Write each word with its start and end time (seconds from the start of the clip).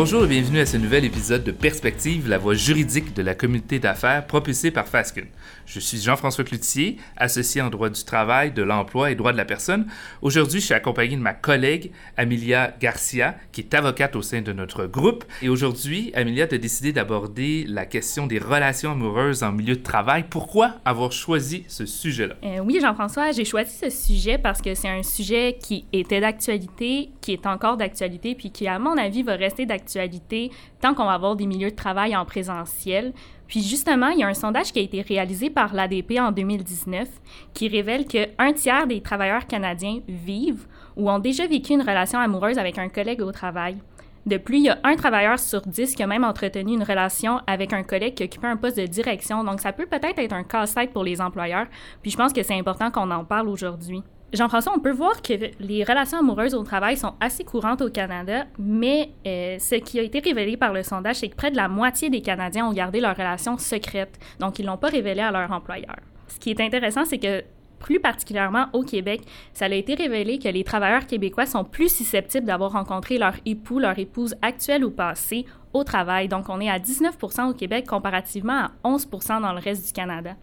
Bonjour 0.00 0.26
et 0.26 0.28
bienvenue 0.28 0.60
à 0.60 0.64
ce 0.64 0.76
nouvel 0.76 1.04
épisode 1.04 1.42
de 1.42 1.50
Perspective, 1.50 2.28
la 2.28 2.38
voie 2.38 2.54
juridique 2.54 3.16
de 3.16 3.22
la 3.22 3.34
communauté 3.34 3.80
d'affaires 3.80 4.24
propulsée 4.28 4.70
par 4.70 4.86
Fasken. 4.86 5.26
Je 5.66 5.80
suis 5.80 5.98
Jean-François 5.98 6.44
Cloutier, 6.44 6.98
associé 7.16 7.60
en 7.60 7.68
droit 7.68 7.88
du 7.88 8.04
travail, 8.04 8.52
de 8.52 8.62
l'emploi 8.62 9.10
et 9.10 9.16
droit 9.16 9.32
de 9.32 9.36
la 9.36 9.44
personne. 9.44 9.88
Aujourd'hui, 10.22 10.60
je 10.60 10.66
suis 10.66 10.74
accompagné 10.74 11.16
de 11.16 11.20
ma 11.20 11.34
collègue 11.34 11.90
Amelia 12.16 12.76
Garcia, 12.80 13.34
qui 13.50 13.62
est 13.62 13.74
avocate 13.74 14.14
au 14.14 14.22
sein 14.22 14.40
de 14.40 14.52
notre 14.52 14.86
groupe. 14.86 15.24
Et 15.42 15.48
aujourd'hui, 15.48 16.12
Amelia 16.14 16.44
a 16.44 16.58
décidé 16.58 16.92
d'aborder 16.92 17.64
la 17.66 17.84
question 17.84 18.28
des 18.28 18.38
relations 18.38 18.92
amoureuses 18.92 19.42
en 19.42 19.50
milieu 19.50 19.74
de 19.74 19.82
travail. 19.82 20.26
Pourquoi 20.30 20.76
avoir 20.84 21.10
choisi 21.10 21.64
ce 21.66 21.86
sujet-là? 21.86 22.36
Euh, 22.44 22.60
oui, 22.64 22.78
Jean-François, 22.80 23.32
j'ai 23.32 23.44
choisi 23.44 23.76
ce 23.76 23.90
sujet 23.90 24.38
parce 24.38 24.62
que 24.62 24.74
c'est 24.76 24.88
un 24.88 25.02
sujet 25.02 25.58
qui 25.60 25.86
était 25.92 26.20
d'actualité, 26.20 27.10
qui 27.20 27.32
est 27.32 27.46
encore 27.46 27.76
d'actualité, 27.76 28.36
puis 28.36 28.52
qui, 28.52 28.68
à 28.68 28.78
mon 28.78 28.96
avis, 28.96 29.24
va 29.24 29.34
rester 29.34 29.66
d'actualité 29.66 29.87
tant 30.80 30.94
qu'on 30.94 31.04
va 31.04 31.12
avoir 31.12 31.36
des 31.36 31.46
milieux 31.46 31.70
de 31.70 31.76
travail 31.76 32.16
en 32.16 32.24
présentiel. 32.24 33.12
Puis 33.46 33.62
justement, 33.62 34.08
il 34.08 34.18
y 34.18 34.22
a 34.22 34.28
un 34.28 34.34
sondage 34.34 34.72
qui 34.72 34.78
a 34.78 34.82
été 34.82 35.00
réalisé 35.00 35.48
par 35.50 35.74
l'ADP 35.74 36.18
en 36.20 36.32
2019 36.32 37.08
qui 37.54 37.68
révèle 37.68 38.06
qu'un 38.06 38.52
tiers 38.52 38.86
des 38.86 39.00
travailleurs 39.00 39.46
canadiens 39.46 40.00
vivent 40.06 40.66
ou 40.96 41.10
ont 41.10 41.18
déjà 41.18 41.46
vécu 41.46 41.72
une 41.72 41.80
relation 41.80 42.18
amoureuse 42.18 42.58
avec 42.58 42.78
un 42.78 42.88
collègue 42.88 43.22
au 43.22 43.32
travail. 43.32 43.78
De 44.26 44.36
plus, 44.36 44.58
il 44.58 44.64
y 44.64 44.68
a 44.68 44.78
un 44.84 44.96
travailleur 44.96 45.38
sur 45.38 45.62
dix 45.62 45.94
qui 45.94 46.02
a 46.02 46.06
même 46.06 46.24
entretenu 46.24 46.74
une 46.74 46.82
relation 46.82 47.40
avec 47.46 47.72
un 47.72 47.82
collègue 47.82 48.14
qui 48.14 48.24
occupait 48.24 48.48
un 48.48 48.58
poste 48.58 48.76
de 48.76 48.84
direction. 48.84 49.42
Donc, 49.42 49.60
ça 49.60 49.72
peut 49.72 49.86
peut-être 49.86 50.18
être 50.18 50.34
un 50.34 50.42
casse-tête 50.42 50.92
pour 50.92 51.02
les 51.02 51.22
employeurs. 51.22 51.66
Puis, 52.02 52.10
je 52.10 52.16
pense 52.18 52.34
que 52.34 52.42
c'est 52.42 52.58
important 52.58 52.90
qu'on 52.90 53.10
en 53.10 53.24
parle 53.24 53.48
aujourd'hui. 53.48 54.02
Jean-François, 54.32 54.74
on 54.76 54.80
peut 54.80 54.92
voir 54.92 55.22
que 55.22 55.32
les 55.58 55.84
relations 55.84 56.18
amoureuses 56.18 56.54
au 56.54 56.62
travail 56.62 56.98
sont 56.98 57.14
assez 57.18 57.44
courantes 57.44 57.80
au 57.80 57.88
Canada, 57.88 58.44
mais 58.58 59.10
euh, 59.26 59.58
ce 59.58 59.76
qui 59.76 59.98
a 59.98 60.02
été 60.02 60.18
révélé 60.18 60.58
par 60.58 60.74
le 60.74 60.82
sondage, 60.82 61.16
c'est 61.16 61.28
que 61.28 61.36
près 61.36 61.50
de 61.50 61.56
la 61.56 61.68
moitié 61.68 62.10
des 62.10 62.20
Canadiens 62.20 62.66
ont 62.66 62.74
gardé 62.74 63.00
leur 63.00 63.16
relation 63.16 63.56
secrète, 63.56 64.18
donc 64.38 64.58
ils 64.58 64.66
ne 64.66 64.70
l'ont 64.70 64.76
pas 64.76 64.88
révélé 64.88 65.22
à 65.22 65.30
leur 65.30 65.50
employeur. 65.50 65.96
Ce 66.26 66.38
qui 66.38 66.50
est 66.50 66.60
intéressant, 66.60 67.06
c'est 67.06 67.18
que 67.18 67.42
plus 67.78 68.00
particulièrement 68.00 68.66
au 68.74 68.82
Québec, 68.82 69.22
ça 69.54 69.64
a 69.64 69.68
été 69.70 69.94
révélé 69.94 70.38
que 70.38 70.48
les 70.48 70.64
travailleurs 70.64 71.06
québécois 71.06 71.46
sont 71.46 71.64
plus 71.64 71.94
susceptibles 71.94 72.44
d'avoir 72.44 72.72
rencontré 72.72 73.16
leur 73.16 73.34
époux, 73.46 73.78
leur 73.78 73.98
épouse 73.98 74.34
actuelle 74.42 74.84
ou 74.84 74.90
passée 74.90 75.46
au 75.72 75.84
travail. 75.84 76.28
Donc, 76.28 76.48
on 76.48 76.60
est 76.60 76.68
à 76.68 76.78
19 76.78 77.16
au 77.48 77.54
Québec 77.54 77.86
comparativement 77.86 78.64
à 78.64 78.70
11 78.84 79.08
dans 79.40 79.52
le 79.52 79.60
reste 79.60 79.86
du 79.86 79.92
Canada. 79.92 80.34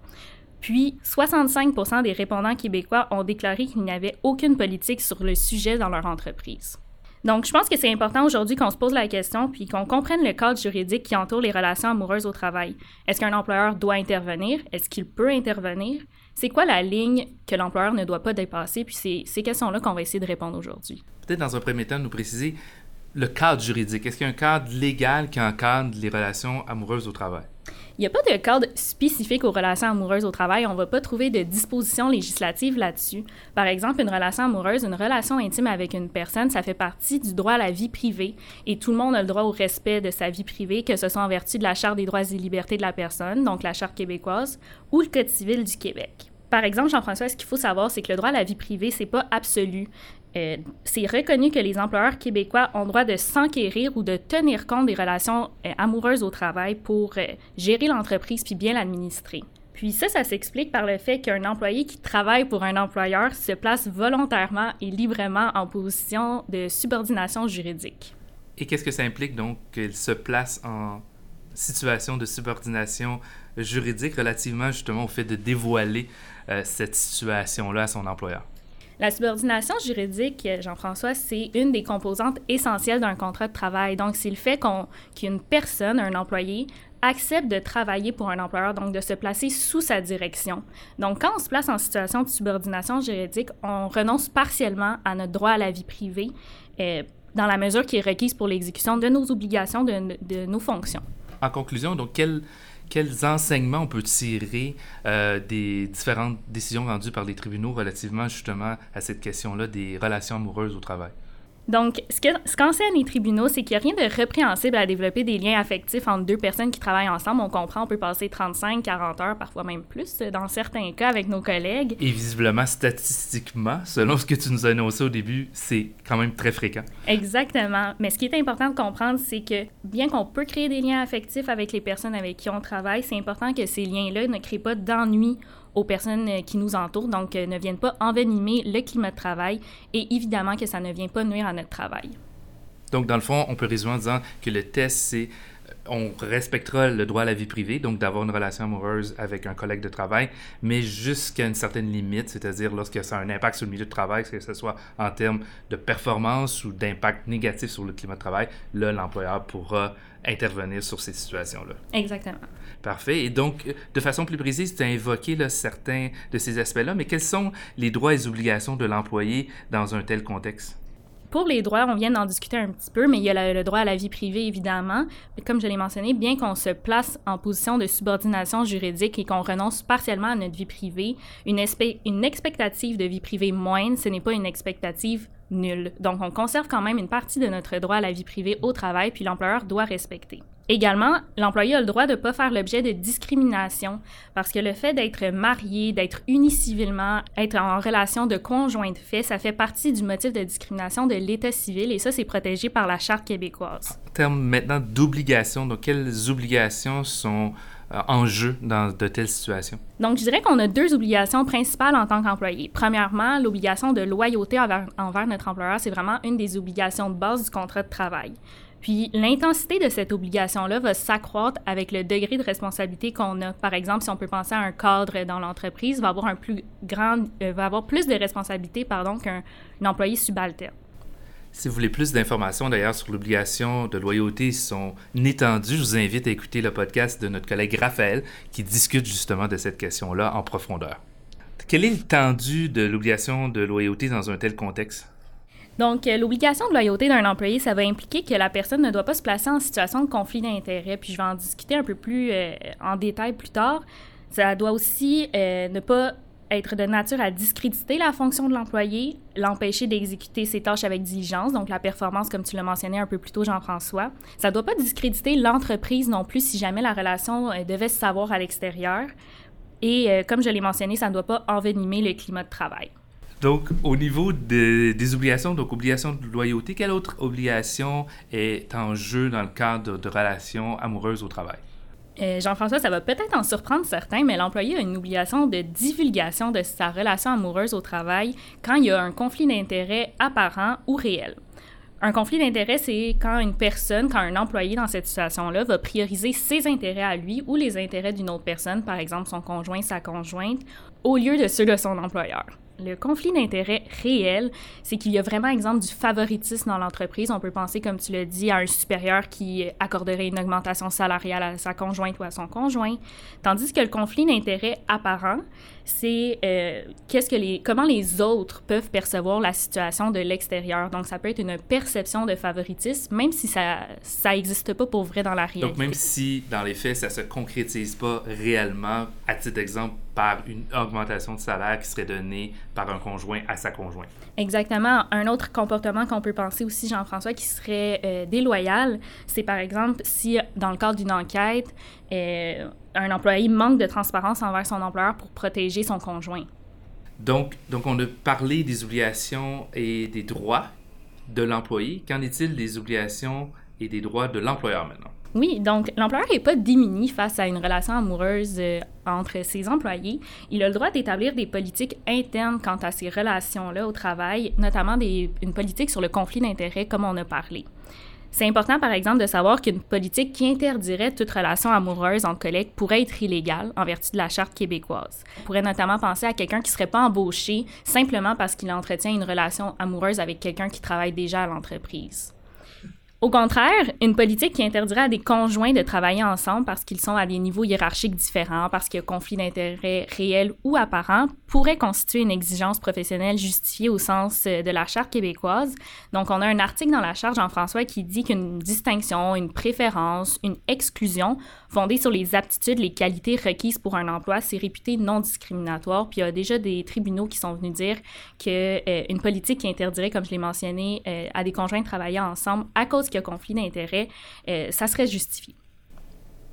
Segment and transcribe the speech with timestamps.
[0.65, 5.77] Puis, 65 des répondants québécois ont déclaré qu'il n'y avait aucune politique sur le sujet
[5.77, 6.79] dans leur entreprise.
[7.23, 10.23] Donc, je pense que c'est important aujourd'hui qu'on se pose la question puis qu'on comprenne
[10.23, 12.75] le cadre juridique qui entoure les relations amoureuses au travail.
[13.07, 14.59] Est-ce qu'un employeur doit intervenir?
[14.71, 16.01] Est-ce qu'il peut intervenir?
[16.33, 18.85] C'est quoi la ligne que l'employeur ne doit pas dépasser?
[18.85, 21.03] Puis c'est ces questions-là qu'on va essayer de répondre aujourd'hui.
[21.27, 22.55] Peut-être dans un premier temps, nous préciser
[23.13, 24.03] le cadre juridique.
[24.03, 27.45] Est-ce qu'il y a un cadre légal qui encadre les relations amoureuses au travail?
[27.97, 30.67] Il n'y a pas de cadre spécifique aux relations amoureuses au travail.
[30.67, 33.23] On ne va pas trouver de dispositions législatives là-dessus.
[33.53, 37.33] Par exemple, une relation amoureuse, une relation intime avec une personne, ça fait partie du
[37.33, 38.35] droit à la vie privée
[38.65, 41.09] et tout le monde a le droit au respect de sa vie privée, que ce
[41.09, 43.73] soit en vertu de la Charte des droits et libertés de la personne, donc la
[43.73, 44.59] Charte québécoise,
[44.91, 46.31] ou le Code civil du Québec.
[46.49, 48.91] Par exemple, Jean-François, ce qu'il faut savoir, c'est que le droit à la vie privée,
[48.91, 49.89] c'est pas absolu.
[50.37, 54.85] Euh, c'est reconnu que les employeurs québécois ont droit de s'enquérir ou de tenir compte
[54.85, 57.25] des relations euh, amoureuses au travail pour euh,
[57.57, 59.43] gérer l'entreprise puis bien l'administrer.
[59.73, 63.53] Puis ça, ça s'explique par le fait qu'un employé qui travaille pour un employeur se
[63.53, 68.13] place volontairement et librement en position de subordination juridique.
[68.57, 71.01] Et qu'est-ce que ça implique donc qu'il se place en
[71.53, 73.19] situation de subordination
[73.57, 76.09] juridique relativement justement au fait de dévoiler
[76.63, 78.45] cette situation-là à son employeur?
[78.99, 83.97] La subordination juridique, Jean-François, c'est une des composantes essentielles d'un contrat de travail.
[83.97, 84.59] Donc, c'est le fait
[85.15, 86.67] qu'une personne, un employé,
[87.01, 90.63] accepte de travailler pour un employeur, donc de se placer sous sa direction.
[90.97, 95.31] Donc, quand on se place en situation de subordination juridique, on renonce partiellement à notre
[95.31, 96.31] droit à la vie privée
[96.79, 97.03] euh,
[97.35, 101.03] dans la mesure qui est requise pour l'exécution de nos obligations, de, de nos fonctions.
[101.41, 102.41] En conclusion, donc, quelle
[102.89, 104.75] quels enseignements on peut tirer
[105.05, 110.35] euh, des différentes décisions rendues par les tribunaux relativement justement à cette question-là des relations
[110.35, 111.11] amoureuses au travail?
[111.67, 115.23] Donc, ce qu'enseignent ce les tribunaux, c'est qu'il n'y a rien de répréhensible à développer
[115.23, 117.41] des liens affectifs entre deux personnes qui travaillent ensemble.
[117.41, 121.27] On comprend, on peut passer 35, 40 heures, parfois même plus, dans certains cas, avec
[121.27, 121.95] nos collègues.
[121.99, 126.33] Et visiblement, statistiquement, selon ce que tu nous as annoncé au début, c'est quand même
[126.33, 126.83] très fréquent.
[127.07, 127.93] Exactement.
[127.99, 131.01] Mais ce qui est important de comprendre, c'est que bien qu'on peut créer des liens
[131.01, 134.59] affectifs avec les personnes avec qui on travaille, c'est important que ces liens-là ne créent
[134.59, 135.37] pas d'ennui
[135.75, 139.15] aux personnes euh, qui nous entourent, donc euh, ne viennent pas envenimer le climat de
[139.15, 139.59] travail
[139.93, 142.09] et évidemment que ça ne vient pas nuire à notre travail.
[142.91, 145.29] Donc, dans le fond, on peut résumer en disant que le test, c'est
[145.87, 149.53] on respectera le droit à la vie privée, donc d'avoir une relation amoureuse avec un
[149.53, 150.29] collègue de travail,
[150.61, 153.89] mais jusqu'à une certaine limite, c'est-à-dire lorsque ça a un impact sur le milieu de
[153.89, 158.19] travail, que ce soit en termes de performance ou d'impact négatif sur le climat de
[158.19, 159.95] travail, là, l'employeur pourra
[160.25, 161.75] intervenir sur ces situations-là.
[161.93, 162.39] Exactement.
[162.81, 163.23] Parfait.
[163.23, 163.63] Et donc,
[163.93, 167.51] de façon plus précise, tu as évoqué là, certains de ces aspects-là, mais quels sont
[167.77, 170.79] les droits et obligations de l'employé dans un tel contexte?
[171.35, 173.61] Pour les droits, on vient d'en discuter un petit peu, mais il y a le,
[173.65, 175.05] droit à la vie privée, évidemment.
[175.45, 179.41] Comme je l'ai mentionné, bien qu'on se place en position de subordination juridique et qu'on
[179.41, 181.59] renonce partiellement à notre vie privée, une,
[182.05, 185.91] une expectative de vie privée moindre, ce n'est pas une expectative nulle.
[185.99, 188.71] Donc, on conserve quand même une partie de notre droit à la vie privée au
[188.71, 190.41] travail, puis l'employeur doit respecter.
[190.67, 193.99] Également, l'employé a le droit de ne pas faire l'objet de discrimination
[194.33, 198.97] parce que le fait d'être marié, d'être uni civilement, être en relation de conjoint de
[198.97, 202.69] fait, ça fait partie du motif de discrimination de l'État civil et ça, c'est protégé
[202.69, 203.99] par la Charte québécoise.
[204.09, 207.53] En termes maintenant d'obligations, donc quelles obligations sont
[207.93, 209.77] euh, en jeu dans de telles situations?
[209.99, 212.71] Donc, je dirais qu'on a deux obligations principales en tant qu'employé.
[212.73, 217.43] Premièrement, l'obligation de loyauté envers, envers notre employeur, c'est vraiment une des obligations de base
[217.43, 218.33] du contrat de travail.
[218.85, 223.51] Puis l'intensité de cette obligation-là va s'accroître avec le degré de responsabilité qu'on a.
[223.51, 226.63] Par exemple, si on peut penser à un cadre dans l'entreprise, va avoir un plus
[226.93, 229.41] euh, va avoir plus de responsabilités pardon qu'un
[229.83, 230.75] employé subalterne.
[231.51, 236.27] Si vous voulez plus d'informations d'ailleurs sur l'obligation de loyauté son étendue, je vous invite
[236.27, 240.43] à écouter le podcast de notre collègue Raphaël qui discute justement de cette question-là en
[240.43, 241.01] profondeur.
[241.67, 245.07] Quelle est l'étendue de l'obligation de loyauté dans un tel contexte?
[245.77, 249.03] Donc, euh, l'obligation de loyauté d'un employé, ça va impliquer que la personne ne doit
[249.03, 250.97] pas se placer en situation de conflit d'intérêt.
[250.97, 253.83] Puis je vais en discuter un peu plus euh, en détail plus tard.
[254.29, 256.13] Ça doit aussi euh, ne pas
[256.51, 261.51] être de nature à discréditer la fonction de l'employé, l'empêcher d'exécuter ses tâches avec diligence,
[261.51, 264.11] donc la performance, comme tu l'as mentionné un peu plus tôt, Jean-François.
[264.37, 268.31] Ça ne doit pas discréditer l'entreprise non plus si jamais la relation devait se savoir
[268.31, 269.07] à l'extérieur.
[269.81, 272.91] Et comme je l'ai mentionné, ça ne doit pas envenimer le climat de travail.
[273.41, 279.29] Donc, au niveau des obligations, donc obligation de loyauté, quelle autre obligation est en jeu
[279.29, 281.57] dans le cadre de relations amoureuses au travail?
[282.21, 286.51] Euh, Jean-François, ça va peut-être en surprendre certains, mais l'employé a une obligation de divulgation
[286.51, 290.95] de sa relation amoureuse au travail quand il y a un conflit d'intérêt apparent ou
[290.95, 291.35] réel.
[292.01, 296.31] Un conflit d'intérêt, c'est quand une personne, quand un employé dans cette situation-là va prioriser
[296.31, 299.99] ses intérêts à lui ou les intérêts d'une autre personne, par exemple son conjoint, sa
[299.99, 300.61] conjointe,
[301.03, 302.45] au lieu de ceux de son employeur.
[302.83, 304.51] Le conflit d'intérêt réel,
[304.83, 307.31] c'est qu'il y a vraiment exemple du favoritisme dans l'entreprise.
[307.31, 311.43] On peut penser, comme tu l'as dit, à un supérieur qui accorderait une augmentation salariale
[311.43, 312.97] à sa conjointe ou à son conjoint,
[313.43, 315.39] tandis que le conflit d'intérêt apparent,
[315.85, 320.89] c'est euh, qu'est-ce que les, comment les autres peuvent percevoir la situation de l'extérieur.
[320.89, 325.03] Donc, ça peut être une perception de favoritisme, même si ça ça n'existe pas pour
[325.03, 325.67] vrai dans la réalité.
[325.67, 330.37] Donc, même si dans les faits, ça se concrétise pas réellement, à titre d'exemple, par
[330.47, 334.07] une augmentation de salaire qui serait donnée par un conjoint à sa conjointe.
[334.37, 335.03] Exactement.
[335.11, 340.01] Un autre comportement qu'on peut penser aussi, Jean-François, qui serait euh, déloyal, c'est par exemple
[340.05, 341.75] si, dans le cadre d'une enquête,
[342.11, 346.45] euh, un employé manque de transparence envers son employeur pour protéger son conjoint.
[347.19, 350.65] Donc, donc, on a parlé des obligations et des droits
[351.27, 352.03] de l'employé.
[352.07, 355.11] Qu'en est-il des obligations et des droits de l'employeur maintenant?
[355.35, 360.21] Oui, donc l'employeur n'est pas démuni face à une relation amoureuse euh, entre ses employés.
[360.49, 364.97] Il a le droit d'établir des politiques internes quant à ces relations-là au travail, notamment
[364.97, 367.65] une politique sur le conflit d'intérêts, comme on a parlé.
[368.31, 372.71] C'est important, par exemple, de savoir qu'une politique qui interdirait toute relation amoureuse entre collègues
[372.75, 375.23] pourrait être illégale en vertu de la Charte québécoise.
[375.39, 379.11] On pourrait notamment penser à quelqu'un qui ne serait pas embauché simplement parce qu'il entretient
[379.11, 382.34] une relation amoureuse avec quelqu'un qui travaille déjà à l'entreprise.
[383.25, 387.15] Au contraire, une politique qui interdirait à des conjoints de travailler ensemble parce qu'ils sont
[387.15, 391.75] à des niveaux hiérarchiques différents, parce qu'il y a conflit d'intérêts réel ou apparent, pourrait
[391.75, 395.73] constituer une exigence professionnelle justifiée au sens euh, de la Charte québécoise.
[396.13, 400.37] Donc, on a un article dans la Charte, Jean-François, qui dit qu'une distinction, une préférence,
[400.43, 401.37] une exclusion
[401.75, 406.09] fondée sur les aptitudes, les qualités requises pour un emploi, c'est réputé non discriminatoire.
[406.09, 407.97] Puis il y a déjà des tribunaux qui sont venus dire
[408.39, 412.21] qu'une euh, politique qui interdirait, comme je l'ai mentionné, euh, à des conjoints de travailler
[412.21, 414.07] ensemble à cause conflit d'intérêts,
[414.47, 415.53] euh, ça serait justifié.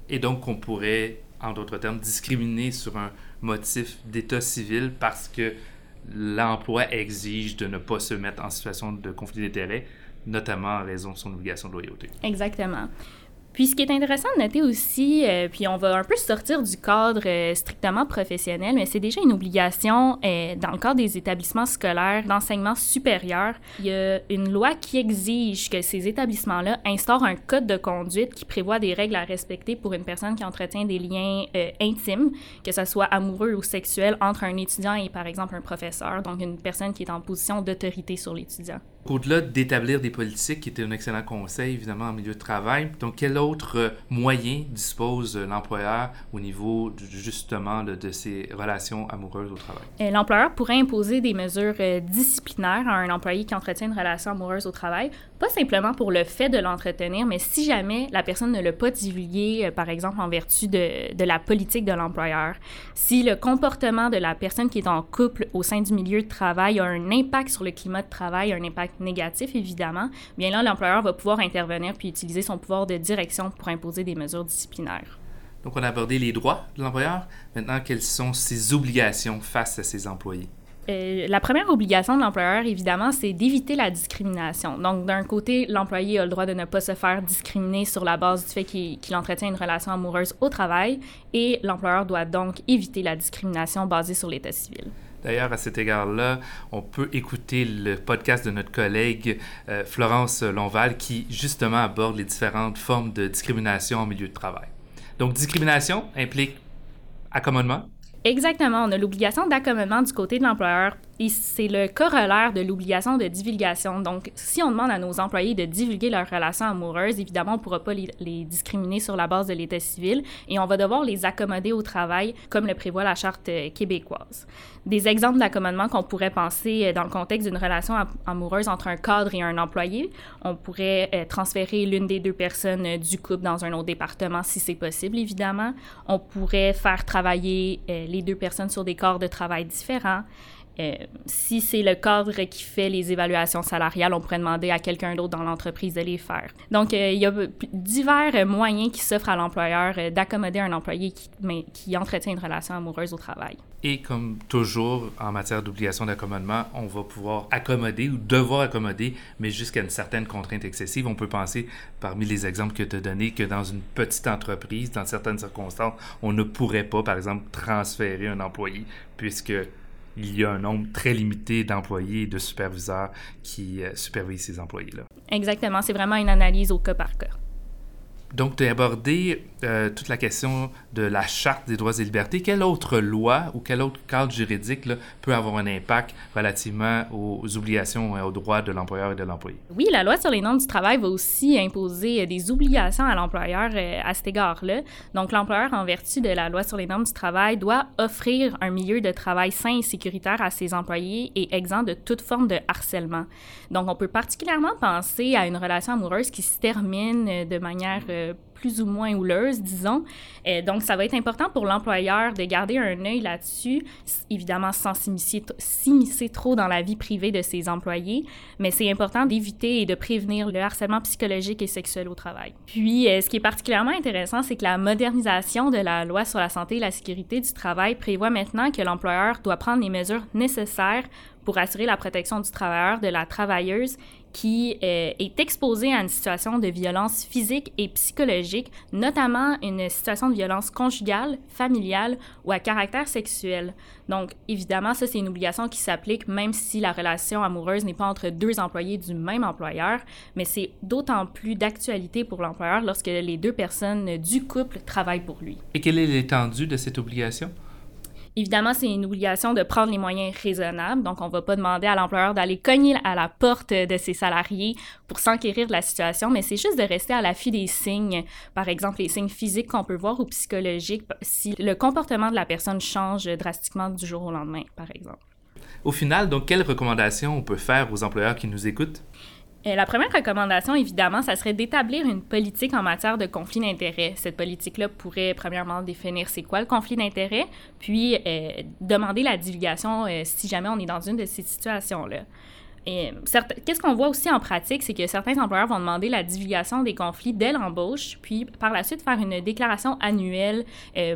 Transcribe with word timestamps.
Et 0.09 0.19
donc, 0.19 0.49
on 0.49 0.57
pourrait, 0.57 1.21
en 1.41 1.53
d'autres 1.53 1.79
termes, 1.79 2.01
discriminer 2.01 2.73
sur 2.73 2.97
un 2.97 3.13
motif 3.43 3.99
d'état 4.05 4.41
civil 4.41 4.93
parce 4.99 5.29
que 5.29 5.55
l'emploi 6.13 6.93
exige 6.93 7.57
de 7.57 7.69
ne 7.69 7.79
pas 7.79 8.01
se 8.01 8.15
mettre 8.15 8.45
en 8.45 8.51
situation 8.51 8.91
de 8.91 9.13
conflit 9.13 9.43
d'intérêts, 9.43 9.87
notamment 10.27 10.79
en 10.79 10.85
raison 10.85 11.13
de 11.13 11.19
son 11.19 11.33
obligation 11.33 11.69
de 11.69 11.75
loyauté. 11.75 12.11
Exactement. 12.25 12.89
Puis 13.53 13.67
ce 13.67 13.77
qui 13.77 13.83
est 13.83 13.91
intéressant 13.91 14.29
de 14.37 14.43
noter 14.43 14.63
aussi, 14.63 15.25
euh, 15.27 15.49
puis 15.49 15.69
on 15.69 15.77
va 15.77 15.97
un 15.97 16.05
peu 16.05 16.17
sortir 16.17 16.63
du 16.63 16.77
cadre 16.79 17.21
euh, 17.27 17.55
strictement 17.55 18.07
professionnel, 18.07 18.75
mais 18.75 18.87
c'est 18.87 19.01
déjà 19.01 19.21
une 19.21 19.33
obligation 19.33 20.19
euh, 20.25 20.55
dans 20.57 20.71
le 20.71 20.79
cadre 20.79 20.97
des 20.97 21.19
établissements 21.19 21.67
scolaires 21.67 22.25
d'enseignement 22.27 22.75
supérieur. 22.75 23.55
Il 23.79 23.87
y 23.87 23.93
a 23.93 24.21
une 24.31 24.51
loi 24.51 24.75
qui 24.75 24.99
exige 24.99 25.69
que 25.69 25.83
ces 25.83 26.09
établissements-là 26.09 26.79
instaurent 26.87 27.25
un 27.25 27.37
code 27.37 27.67
de 27.67 27.77
conduite 27.77 28.35
qui 28.35 28.47
prévoit 28.47 28.79
des 28.79 28.95
règles 28.95 29.17
à 29.17 29.25
respecter 29.25 29.77
pour 29.77 29.93
une 29.93 30.05
personne 30.05 30.35
qui 30.35 30.45
entretient 30.45 30.87
des 30.87 30.99
liens 30.99 31.45
intimes, 31.81 32.33
que 32.65 32.73
ce 32.73 32.85
soit 32.85 33.05
amoureux 33.07 33.55
ou 33.55 33.63
sexuel, 33.63 34.17
entre 34.21 34.45
un 34.45 34.57
étudiant 34.57 34.95
et 34.95 35.11
par 35.11 35.27
exemple 35.27 35.55
un 35.55 35.61
professeur, 35.61 36.23
donc 36.23 36.41
une 36.41 36.59
personne 36.59 36.93
qui 36.93 37.03
est 37.03 37.11
en 37.11 37.21
position 37.21 37.61
d'autorité 37.61 38.17
sur 38.17 38.35
l'étudiant. 38.35 38.81
Au-delà 39.05 39.41
d'établir 39.41 40.01
des 40.01 40.11
politiques, 40.11 40.61
qui 40.61 40.69
était 40.69 40.85
un 40.85 40.93
excellent 40.93 41.25
conseil, 41.25 41.75
évidemment, 41.75 42.05
en 42.05 42.13
milieu 42.13 42.35
de 42.35 42.39
travail, 42.39 42.93
donc 43.01 43.15
quel 43.17 43.37
autre 43.37 43.95
moyen 44.11 44.63
dispose 44.69 45.37
l'employeur 45.37 46.11
au 46.33 46.39
niveau, 46.39 46.93
justement, 47.11 47.83
de, 47.83 48.13
ses 48.13 48.49
relations 48.57 49.09
amoureuses 49.09 49.51
au 49.51 49.57
travail? 49.57 49.83
Euh, 50.01 50.11
l'employeur 50.11 50.55
pourrait 50.55 50.79
imposer 50.79 51.21
des 51.21 51.35
mesures 51.35 51.75
euh, 51.81 51.99
disciplinaires 51.99 52.87
à 52.87 52.95
un 52.95 53.11
employé 53.11 53.45
qui 53.45 53.57
entretient 53.57 53.89
une 53.89 53.99
relation 53.99 54.31
amoureuse 54.31 54.67
au 54.67 54.71
travail, 54.71 55.11
pas 55.41 55.49
simplement 55.49 55.95
pour 55.95 56.13
le 56.13 56.23
fait 56.23 56.49
de 56.49 56.59
l'entretenir, 56.59 57.27
mais 57.27 57.41
si 57.41 57.65
jamais 57.65 58.07
la 58.13 58.23
personne 58.23 58.53
ne 58.53 58.61
l'a 58.61 58.73
pas 58.73 58.93
divulgué, 58.93 59.67
euh, 59.67 59.71
par 59.73 59.89
exemple, 59.89 60.21
en 60.21 60.29
vertu 60.29 60.69
de, 60.69 61.13
de 61.13 61.25
la 61.25 61.41
politique 61.41 61.85
de 61.85 61.93
l'employeur, 61.93 62.55
si 62.95 63.25
le 63.25 63.35
comportement 63.35 64.11
de 64.11 64.19
la 64.19 64.37
personne 64.37 64.71
qui 64.71 64.79
est 64.79 64.89
en 64.89 65.03
couple 65.03 65.49
au 65.53 65.65
sein 65.65 65.81
du 65.81 65.93
milieu 65.93 66.23
de 66.23 66.29
travail 66.29 66.79
a 66.79 66.85
un 66.85 67.11
impact 67.11 67.49
sur 67.49 67.65
le 67.65 67.73
climat 67.73 68.03
de 68.03 68.09
travail, 68.09 68.53
un 68.53 68.63
impact 68.63 68.92
négatif, 69.01 69.55
évidemment, 69.55 70.11
bien 70.39 70.51
là, 70.51 70.63
l'employeur 70.63 71.03
va 71.03 71.13
pouvoir 71.13 71.41
intervenir 71.41 71.95
puis 71.95 72.09
utiliser 72.09 72.43
son 72.43 72.59
pouvoir 72.59 72.87
de 72.87 72.97
direction 72.97 73.51
pour 73.51 73.69
imposer 73.69 74.05
des 74.05 74.15
mesures 74.15 74.45
disciplinaires. 74.45 75.19
Donc, 75.65 75.77
on 75.77 75.83
a 75.83 75.89
abordé 75.89 76.19
les 76.19 76.33
droits 76.33 76.67
de 76.77 76.83
l'employeur. 76.83 77.27
Maintenant, 77.55 77.81
quelles 77.85 78.03
sont 78.03 78.33
ses 78.33 78.73
obligations 78.75 79.41
face 79.41 79.79
à 79.79 79.83
ses 79.83 80.07
employés? 80.07 80.49
Euh, 80.91 81.27
la 81.29 81.39
première 81.39 81.69
obligation 81.69 82.17
de 82.17 82.23
l'employeur, 82.23 82.67
évidemment, 82.67 83.13
c'est 83.13 83.33
d'éviter 83.33 83.77
la 83.77 83.89
discrimination. 83.91 84.79
Donc, 84.79 85.07
d'un 85.07 85.23
côté, 85.23 85.67
l'employé 85.69 86.19
a 86.19 86.25
le 86.25 86.31
droit 86.31 86.47
de 86.47 86.55
ne 86.55 86.65
pas 86.65 86.81
se 86.81 86.95
faire 86.95 87.23
discriminer 87.23 87.85
sur 87.85 88.05
la 88.05 88.17
base 88.17 88.45
du 88.45 88.53
fait 88.53 88.65
qu'il 88.65 89.15
entretient 89.15 89.49
une 89.49 89.55
relation 89.55 89.93
amoureuse 89.93 90.35
au 90.41 90.49
travail 90.49 90.99
et 91.33 91.61
l'employeur 91.63 92.05
doit 92.05 92.25
donc 92.25 92.63
éviter 92.67 93.03
la 93.03 93.15
discrimination 93.15 93.87
basée 93.87 94.15
sur 94.15 94.29
l'état 94.29 94.51
civil. 94.51 94.91
D'ailleurs, 95.25 95.53
à 95.53 95.57
cet 95.57 95.79
égard-là, 95.79 96.41
on 96.73 96.83
peut 96.83 97.09
écouter 97.13 97.65
le 97.65 97.97
podcast 97.97 98.45
de 98.45 98.51
notre 98.51 98.73
collègue 98.73 99.39
euh, 99.69 99.85
Florence 99.85 100.43
Lonval 100.43 100.97
qui 100.97 101.27
justement 101.31 101.85
aborde 101.85 102.17
les 102.17 102.25
différentes 102.25 102.79
formes 102.79 103.13
de 103.13 103.29
discrimination 103.29 103.99
en 103.99 104.07
milieu 104.07 104.29
de 104.29 104.33
travail. 104.33 104.69
Donc, 105.19 105.35
discrimination 105.35 106.05
implique 106.17 106.57
accommodement? 107.31 107.89
Exactement, 108.25 108.85
on 108.85 108.93
a 108.93 108.99
l'obligation 108.99 109.49
d'accommodement 109.49 110.03
du 110.03 110.13
côté 110.13 110.39
de 110.39 110.45
l'employeur 110.45 110.97
c'est 111.29 111.69
le 111.69 111.89
corollaire 111.89 112.53
de 112.53 112.61
l'obligation 112.61 113.17
de 113.17 113.27
divulgation. 113.27 114.01
Donc, 114.01 114.31
si 114.35 114.63
on 114.63 114.71
demande 114.71 114.91
à 114.91 114.99
nos 114.99 115.21
employés 115.21 115.55
de 115.55 115.65
divulguer 115.65 116.11
leurs 116.11 116.29
relations 116.29 116.67
amoureuses, 116.67 117.21
évidemment, 117.21 117.53
on 117.53 117.57
ne 117.57 117.63
pourra 117.63 117.85
pas 117.85 117.95
les, 117.95 118.45
discriminer 118.45 119.01
sur 119.01 119.17
la 119.17 119.27
base 119.27 119.47
de 119.47 119.55
l'état 119.55 119.81
civil 119.81 120.23
et 120.49 120.59
on 120.59 120.67
va 120.67 120.77
devoir 120.77 121.05
les 121.05 121.25
accommoder 121.25 121.73
au 121.73 121.83
travail, 121.83 122.35
comme 122.49 122.67
le 122.67 122.75
prévoit 122.75 123.05
la 123.05 123.15
Charte 123.15 123.49
euh, 123.49 123.71
québécoise. 123.71 124.47
Des 124.85 125.07
exemples 125.07 125.39
d'accommodement 125.39 125.89
qu'on 125.89 126.03
pourrait 126.03 126.31
penser 126.31 126.87
euh, 126.87 126.93
dans 126.93 127.05
le 127.05 127.11
contexte 127.11 127.49
d'une 127.49 127.59
relation 127.59 127.95
amoureuse 128.27 128.69
entre 128.69 128.89
un 128.89 128.97
cadre 128.97 129.35
et 129.35 129.43
un 129.43 129.59
employé, 129.59 130.11
on 130.43 130.57
pourrait 130.57 131.11
euh, 131.15 131.25
transférer 131.29 131.87
l'une 131.87 132.07
des 132.07 132.21
deux 132.21 132.33
personnes 132.33 132.97
du 132.97 133.19
couple 133.19 133.45
dans 133.45 133.65
un 133.65 133.73
autre 133.73 133.85
département 133.85 134.43
si 134.43 134.61
c'est 134.61 134.75
possible, 134.75 135.19
évidemment. 135.19 135.75
On 136.09 136.19
pourrait 136.19 136.73
faire 136.73 137.05
travailler 137.05 137.81
les 137.89 138.23
deux 138.23 138.35
personnes 138.35 138.71
sur 138.71 138.85
des 138.85 138.95
corps 138.95 139.19
de 139.19 139.27
travail 139.27 139.65
différents. 139.65 140.23
Euh, 140.81 140.95
si 141.27 141.61
c'est 141.61 141.83
le 141.83 141.95
cadre 141.95 142.33
qui 142.45 142.63
fait 142.63 142.89
les 142.89 143.13
évaluations 143.13 143.63
salariales, 143.63 144.15
on 144.15 144.21
pourrait 144.21 144.39
demander 144.39 144.71
à 144.71 144.79
quelqu'un 144.79 145.15
d'autre 145.15 145.37
dans 145.37 145.43
l'entreprise 145.43 145.95
de 145.95 146.01
les 146.01 146.19
faire. 146.19 146.51
Donc, 146.71 146.95
euh, 146.95 147.11
il 147.11 147.19
y 147.19 147.27
a 147.27 147.33
divers 147.73 148.47
moyens 148.47 148.91
qui 148.91 149.01
s'offrent 149.01 149.29
à 149.29 149.37
l'employeur 149.37 149.95
euh, 149.99 150.11
d'accommoder 150.11 150.61
un 150.61 150.73
employé 150.73 151.13
qui, 151.13 151.29
qui 151.73 151.97
entretient 151.97 152.33
une 152.33 152.39
relation 152.39 152.75
amoureuse 152.75 153.13
au 153.13 153.19
travail. 153.19 153.57
Et 153.85 154.01
comme 154.01 154.39
toujours 154.49 155.11
en 155.19 155.33
matière 155.33 155.63
d'obligation 155.63 156.07
d'accommodement, 156.07 156.65
on 156.73 156.87
va 156.87 157.03
pouvoir 157.03 157.49
accommoder 157.51 158.09
ou 158.09 158.17
devoir 158.17 158.61
accommoder, 158.61 159.15
mais 159.41 159.51
jusqu'à 159.51 159.81
une 159.81 159.91
certaine 159.91 160.27
contrainte 160.27 160.65
excessive. 160.65 161.07
On 161.09 161.17
peut 161.17 161.29
penser, 161.29 161.67
parmi 161.99 162.25
les 162.25 162.47
exemples 162.47 162.75
que 162.75 162.85
tu 162.85 162.97
as 162.97 163.01
donnés, 163.01 163.33
que 163.33 163.43
dans 163.43 163.65
une 163.65 163.81
petite 163.81 164.29
entreprise, 164.29 164.93
dans 164.93 165.05
certaines 165.05 165.39
circonstances, 165.39 165.95
on 166.23 166.33
ne 166.33 166.45
pourrait 166.45 166.85
pas, 166.85 167.03
par 167.03 167.17
exemple, 167.17 167.45
transférer 167.51 168.29
un 168.29 168.39
employé 168.39 168.85
puisque 169.17 169.53
il 170.17 170.39
y 170.39 170.45
a 170.45 170.51
un 170.51 170.59
nombre 170.59 170.87
très 170.93 171.15
limité 171.15 171.65
d'employés 171.65 172.23
et 172.23 172.27
de 172.27 172.39
superviseurs 172.39 173.11
qui 173.43 173.83
euh, 173.83 173.95
supervisent 173.95 174.45
ces 174.45 174.61
employés-là. 174.61 175.05
Exactement, 175.31 175.83
c'est 175.83 175.93
vraiment 175.93 176.17
une 176.17 176.29
analyse 176.29 176.71
au 176.71 176.79
cas 176.79 176.95
par 176.95 177.17
cas. 177.17 177.31
Donc, 178.35 178.57
tu 178.57 178.67
as 178.67 178.71
abordé 178.71 179.45
euh, 179.65 179.91
toute 179.91 180.09
la 180.09 180.17
question 180.17 180.71
de 180.93 181.03
la 181.03 181.23
Charte 181.27 181.69
des 181.69 181.77
droits 181.77 181.99
et 181.99 182.05
libertés. 182.05 182.43
Quelle 182.43 182.63
autre 182.63 182.99
loi 182.99 183.45
ou 183.55 183.61
quel 183.61 183.81
autre 183.83 184.01
cadre 184.07 184.33
juridique 184.33 184.89
peut 185.21 185.35
avoir 185.35 185.57
un 185.57 185.67
impact 185.67 186.15
relativement 186.35 187.05
aux 187.13 187.57
obligations 187.57 188.17
et 188.17 188.21
aux 188.21 188.33
droits 188.33 188.63
de 188.63 188.73
l'employeur 188.73 189.13
et 189.13 189.15
de 189.15 189.23
l'employé? 189.23 189.57
Oui, 189.75 189.87
la 189.93 190.03
loi 190.03 190.17
sur 190.17 190.31
les 190.31 190.41
normes 190.41 190.59
du 190.59 190.67
travail 190.67 190.99
va 190.99 191.09
aussi 191.09 191.59
imposer 191.59 192.23
euh, 192.23 192.27
des 192.27 192.51
obligations 192.51 193.05
à 193.05 193.15
l'employeur 193.15 193.71
euh, 193.75 194.01
à 194.05 194.15
cet 194.15 194.27
égard-là. 194.27 194.83
Donc, 195.15 195.33
l'employeur, 195.33 195.73
en 195.73 195.85
vertu 195.85 196.21
de 196.21 196.31
la 196.31 196.49
loi 196.49 196.63
sur 196.63 196.77
les 196.77 196.87
normes 196.87 197.05
du 197.05 197.13
travail, 197.13 197.57
doit 197.57 197.87
offrir 197.99 198.57
un 198.61 198.71
milieu 198.71 199.01
de 199.01 199.13
travail 199.13 199.53
sain 199.53 199.79
et 199.79 199.83
sécuritaire 199.83 200.43
à 200.43 200.51
ses 200.51 200.75
employés 200.75 201.31
et 201.35 201.55
exempt 201.55 201.85
de 201.85 201.95
toute 201.95 202.21
forme 202.21 202.49
de 202.49 202.59
harcèlement. 202.69 203.27
Donc, 203.71 203.89
on 203.89 203.95
peut 203.95 204.09
particulièrement 204.09 204.77
penser 204.81 205.37
à 205.37 205.47
une 205.47 205.57
relation 205.57 205.93
amoureuse 205.93 206.31
qui 206.31 206.43
se 206.43 206.59
termine 206.59 207.49
de 207.49 207.59
manière 207.59 208.03
plus 208.63 208.81
ou 208.81 208.87
moins 208.87 209.13
houleuse, 209.13 209.61
disons. 209.61 210.05
et 210.45 210.63
donc, 210.63 210.83
ça 210.83 210.95
va 210.95 211.05
être 211.05 211.15
important 211.15 211.51
pour 211.53 211.67
l'employeur 211.67 212.33
de 212.33 212.45
garder 212.45 212.79
un 212.79 213.05
œil 213.05 213.21
là-dessus, 213.21 213.85
évidemment 214.31 214.71
sans 214.71 214.95
s'immiscer 214.95 216.29
trop 216.29 216.55
dans 216.55 216.69
la 216.69 216.81
vie 216.81 216.95
privée 216.95 217.33
de 217.33 217.43
ses 217.43 217.69
employés, 217.69 218.25
mais 218.61 218.71
c'est 218.71 218.89
important 218.89 219.27
d'éviter 219.27 219.81
et 219.81 219.87
de 219.87 219.97
prévenir 219.97 220.53
le 220.53 220.61
harcèlement 220.61 221.01
psychologique 221.01 221.61
et 221.61 221.67
sexuel 221.67 222.09
au 222.09 222.15
travail. 222.15 222.55
Puis, 222.67 223.09
euh, 223.09 223.21
ce 223.21 223.29
qui 223.29 223.39
est 223.39 223.41
particulièrement 223.41 223.91
intéressant, 223.91 224.45
c'est 224.45 224.55
que 224.55 224.65
la 224.65 224.79
modernisation 224.79 225.71
de 225.71 225.79
la 225.79 226.05
loi 226.05 226.25
sur 226.25 226.39
la 226.39 226.49
santé 226.49 226.77
et 226.77 226.81
la 226.81 226.93
sécurité 226.93 227.41
du 227.41 227.53
travail 227.53 227.97
prévoit 227.97 228.31
maintenant 228.31 228.71
que 228.71 228.81
l'employeur 228.81 229.41
doit 229.43 229.57
prendre 229.57 229.83
les 229.83 229.91
mesures 229.91 230.23
nécessaires 230.35 231.05
pour 231.45 231.59
assurer 231.59 231.87
la 231.87 231.97
protection 231.97 232.39
du 232.39 232.51
travailleur, 232.53 233.01
de 233.01 233.09
la 233.09 233.27
travailleuse 233.27 233.97
qui 234.33 234.79
euh, 234.83 235.13
est 235.19 235.41
exposée 235.41 235.93
à 235.93 236.01
une 236.01 236.09
situation 236.09 236.59
de 236.59 236.69
violence 236.69 237.25
physique 237.25 237.73
et 237.79 237.89
psychologique, 237.89 238.71
notamment 238.93 239.57
une 239.63 239.89
situation 239.89 240.31
de 240.31 240.35
violence 240.35 240.71
conjugale, 240.71 241.39
familiale 241.49 242.17
ou 242.45 242.53
à 242.53 242.59
caractère 242.59 243.09
sexuel. 243.09 243.75
Donc, 244.09 244.33
évidemment, 244.49 244.95
ça, 244.95 245.07
c'est 245.07 245.19
une 245.19 245.29
obligation 245.29 245.69
qui 245.69 245.79
s'applique 245.79 246.29
même 246.29 246.53
si 246.53 246.81
la 246.81 246.93
relation 246.93 247.43
amoureuse 247.43 247.85
n'est 247.85 247.95
pas 247.95 248.07
entre 248.07 248.31
deux 248.31 248.59
employés 248.59 248.99
du 248.99 249.15
même 249.15 249.45
employeur, 249.45 250.01
mais 250.37 250.45
c'est 250.45 250.71
d'autant 250.83 251.27
plus 251.27 251.55
d'actualité 251.55 252.25
pour 252.25 252.43
l'employeur 252.43 252.83
lorsque 252.83 253.07
les 253.07 253.37
deux 253.37 253.53
personnes 253.53 254.17
du 254.19 254.45
couple 254.45 254.81
travaillent 254.85 255.25
pour 255.25 255.39
lui. 255.41 255.59
Et 255.75 255.81
quelle 255.81 255.99
est 255.99 256.07
l'étendue 256.07 256.67
de 256.67 256.77
cette 256.77 256.99
obligation? 256.99 257.51
Évidemment, 258.35 258.73
c'est 258.73 258.91
une 258.91 259.05
obligation 259.05 259.53
de 259.53 259.63
prendre 259.63 259.93
les 259.93 259.99
moyens 259.99 260.35
raisonnables. 260.43 261.03
Donc, 261.03 261.21
on 261.21 261.27
ne 261.27 261.31
va 261.31 261.43
pas 261.43 261.55
demander 261.55 261.87
à 261.87 261.95
l'employeur 261.95 262.33
d'aller 262.33 262.59
cogner 262.59 262.97
à 263.05 263.15
la 263.15 263.29
porte 263.29 263.75
de 263.75 263.97
ses 263.99 264.15
salariés 264.15 264.75
pour 265.07 265.19
s'enquérir 265.19 265.67
de 265.67 265.73
la 265.73 265.83
situation, 265.83 266.31
mais 266.31 266.41
c'est 266.41 266.57
juste 266.57 266.79
de 266.79 266.83
rester 266.83 267.13
à 267.13 267.21
l'affût 267.21 267.51
des 267.51 267.67
signes. 267.67 268.25
Par 268.55 268.69
exemple, 268.69 269.01
les 269.01 269.09
signes 269.09 269.29
physiques 269.29 269.69
qu'on 269.69 269.85
peut 269.85 269.97
voir 269.97 270.19
ou 270.19 270.25
psychologiques 270.25 271.05
si 271.21 271.55
le 271.59 271.75
comportement 271.75 272.31
de 272.31 272.35
la 272.35 272.47
personne 272.47 272.81
change 272.81 273.27
drastiquement 273.37 273.91
du 273.91 274.07
jour 274.07 274.23
au 274.23 274.31
lendemain, 274.31 274.63
par 274.77 274.91
exemple. 274.95 275.19
Au 275.85 275.93
final, 275.93 276.29
donc, 276.29 276.47
quelles 276.47 276.63
recommandations 276.63 277.37
on 277.37 277.43
peut 277.43 277.57
faire 277.57 277.93
aux 277.93 278.03
employeurs 278.03 278.37
qui 278.37 278.47
nous 278.47 278.67
écoutent? 278.67 279.03
Euh, 279.67 279.77
la 279.77 279.87
première 279.87 280.13
recommandation, 280.13 280.75
évidemment, 280.75 281.23
ça 281.23 281.37
serait 281.37 281.53
d'établir 281.53 282.05
une 282.05 282.21
politique 282.21 282.75
en 282.75 282.83
matière 282.83 283.17
de 283.17 283.27
conflit 283.27 283.61
d'intérêts. 283.61 284.15
Cette 284.17 284.37
politique-là 284.37 284.89
pourrait, 284.89 285.35
premièrement, 285.35 285.83
définir 285.83 286.29
c'est 286.29 286.43
quoi 286.43 286.61
le 286.61 286.67
conflit 286.67 286.97
d'intérêts, 286.97 287.47
puis 287.79 288.19
euh, 288.27 288.51
demander 288.81 289.23
la 289.23 289.37
divulgation 289.37 290.07
euh, 290.07 290.23
si 290.25 290.49
jamais 290.49 290.69
on 290.69 290.79
est 290.79 290.87
dans 290.87 291.01
une 291.01 291.17
de 291.17 291.27
ces 291.27 291.43
situations-là. 291.43 292.23
Qu'est-ce 292.85 293.81
qu'on 293.81 293.95
voit 293.95 294.09
aussi 294.09 294.29
en 294.29 294.41
pratique, 294.41 294.83
c'est 294.83 294.95
que 294.95 295.07
certains 295.07 295.41
employeurs 295.41 295.69
vont 295.69 295.79
demander 295.79 296.09
la 296.09 296.25
divulgation 296.25 296.83
des 296.83 296.97
conflits 296.97 297.33
dès 297.33 297.53
l'embauche, 297.53 298.19
puis 298.23 298.45
par 298.45 298.73
la 298.73 298.83
suite 298.83 299.03
faire 299.03 299.21
une 299.21 299.41
déclaration 299.41 299.97
annuelle 300.01 300.65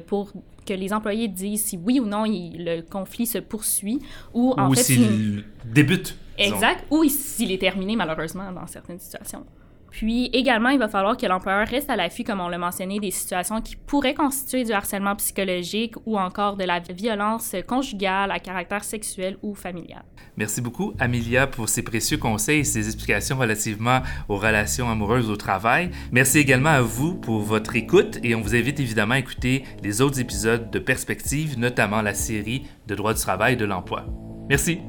pour 0.06 0.30
que 0.66 0.74
les 0.74 0.92
employés 0.92 1.28
disent 1.28 1.64
si 1.64 1.78
oui 1.82 2.00
ou 2.00 2.06
non 2.06 2.24
le 2.26 2.82
conflit 2.82 3.26
se 3.26 3.38
poursuit 3.38 4.00
ou 4.34 4.54
en 4.58 4.72
fait 4.72 4.82
s'il 4.82 5.44
débute. 5.64 6.16
Exact, 6.38 6.84
ou 6.90 7.04
s'il 7.04 7.50
est 7.52 7.58
terminé 7.58 7.96
malheureusement 7.96 8.52
dans 8.52 8.66
certaines 8.66 8.98
situations. 8.98 9.44
Puis 9.90 10.26
également, 10.32 10.68
il 10.70 10.78
va 10.78 10.88
falloir 10.88 11.16
que 11.16 11.26
l'employeur 11.26 11.66
reste 11.66 11.90
à 11.90 11.96
l'affût, 11.96 12.24
comme 12.24 12.40
on 12.40 12.48
l'a 12.48 12.58
mentionné, 12.58 12.98
des 12.98 13.10
situations 13.10 13.60
qui 13.60 13.76
pourraient 13.76 14.14
constituer 14.14 14.64
du 14.64 14.72
harcèlement 14.72 15.16
psychologique 15.16 15.94
ou 16.04 16.18
encore 16.18 16.56
de 16.56 16.64
la 16.64 16.80
violence 16.80 17.54
conjugale 17.66 18.30
à 18.30 18.38
caractère 18.38 18.84
sexuel 18.84 19.36
ou 19.42 19.54
familial. 19.54 20.04
Merci 20.36 20.60
beaucoup, 20.60 20.92
Amelia, 20.98 21.46
pour 21.46 21.68
ces 21.68 21.82
précieux 21.82 22.18
conseils 22.18 22.60
et 22.60 22.64
ces 22.64 22.86
explications 22.86 23.38
relativement 23.38 24.02
aux 24.28 24.36
relations 24.36 24.90
amoureuses 24.90 25.30
au 25.30 25.36
travail. 25.36 25.90
Merci 26.12 26.38
également 26.38 26.70
à 26.70 26.82
vous 26.82 27.14
pour 27.14 27.40
votre 27.40 27.74
écoute 27.76 28.18
et 28.22 28.34
on 28.34 28.42
vous 28.42 28.54
invite 28.54 28.80
évidemment 28.80 29.14
à 29.14 29.18
écouter 29.18 29.64
les 29.82 30.02
autres 30.02 30.20
épisodes 30.20 30.70
de 30.70 30.78
Perspective, 30.78 31.58
notamment 31.58 32.02
la 32.02 32.14
série 32.14 32.66
de 32.86 32.94
droit 32.94 33.14
du 33.14 33.20
travail 33.20 33.54
et 33.54 33.56
de 33.56 33.64
l'emploi. 33.64 34.04
Merci. 34.48 34.80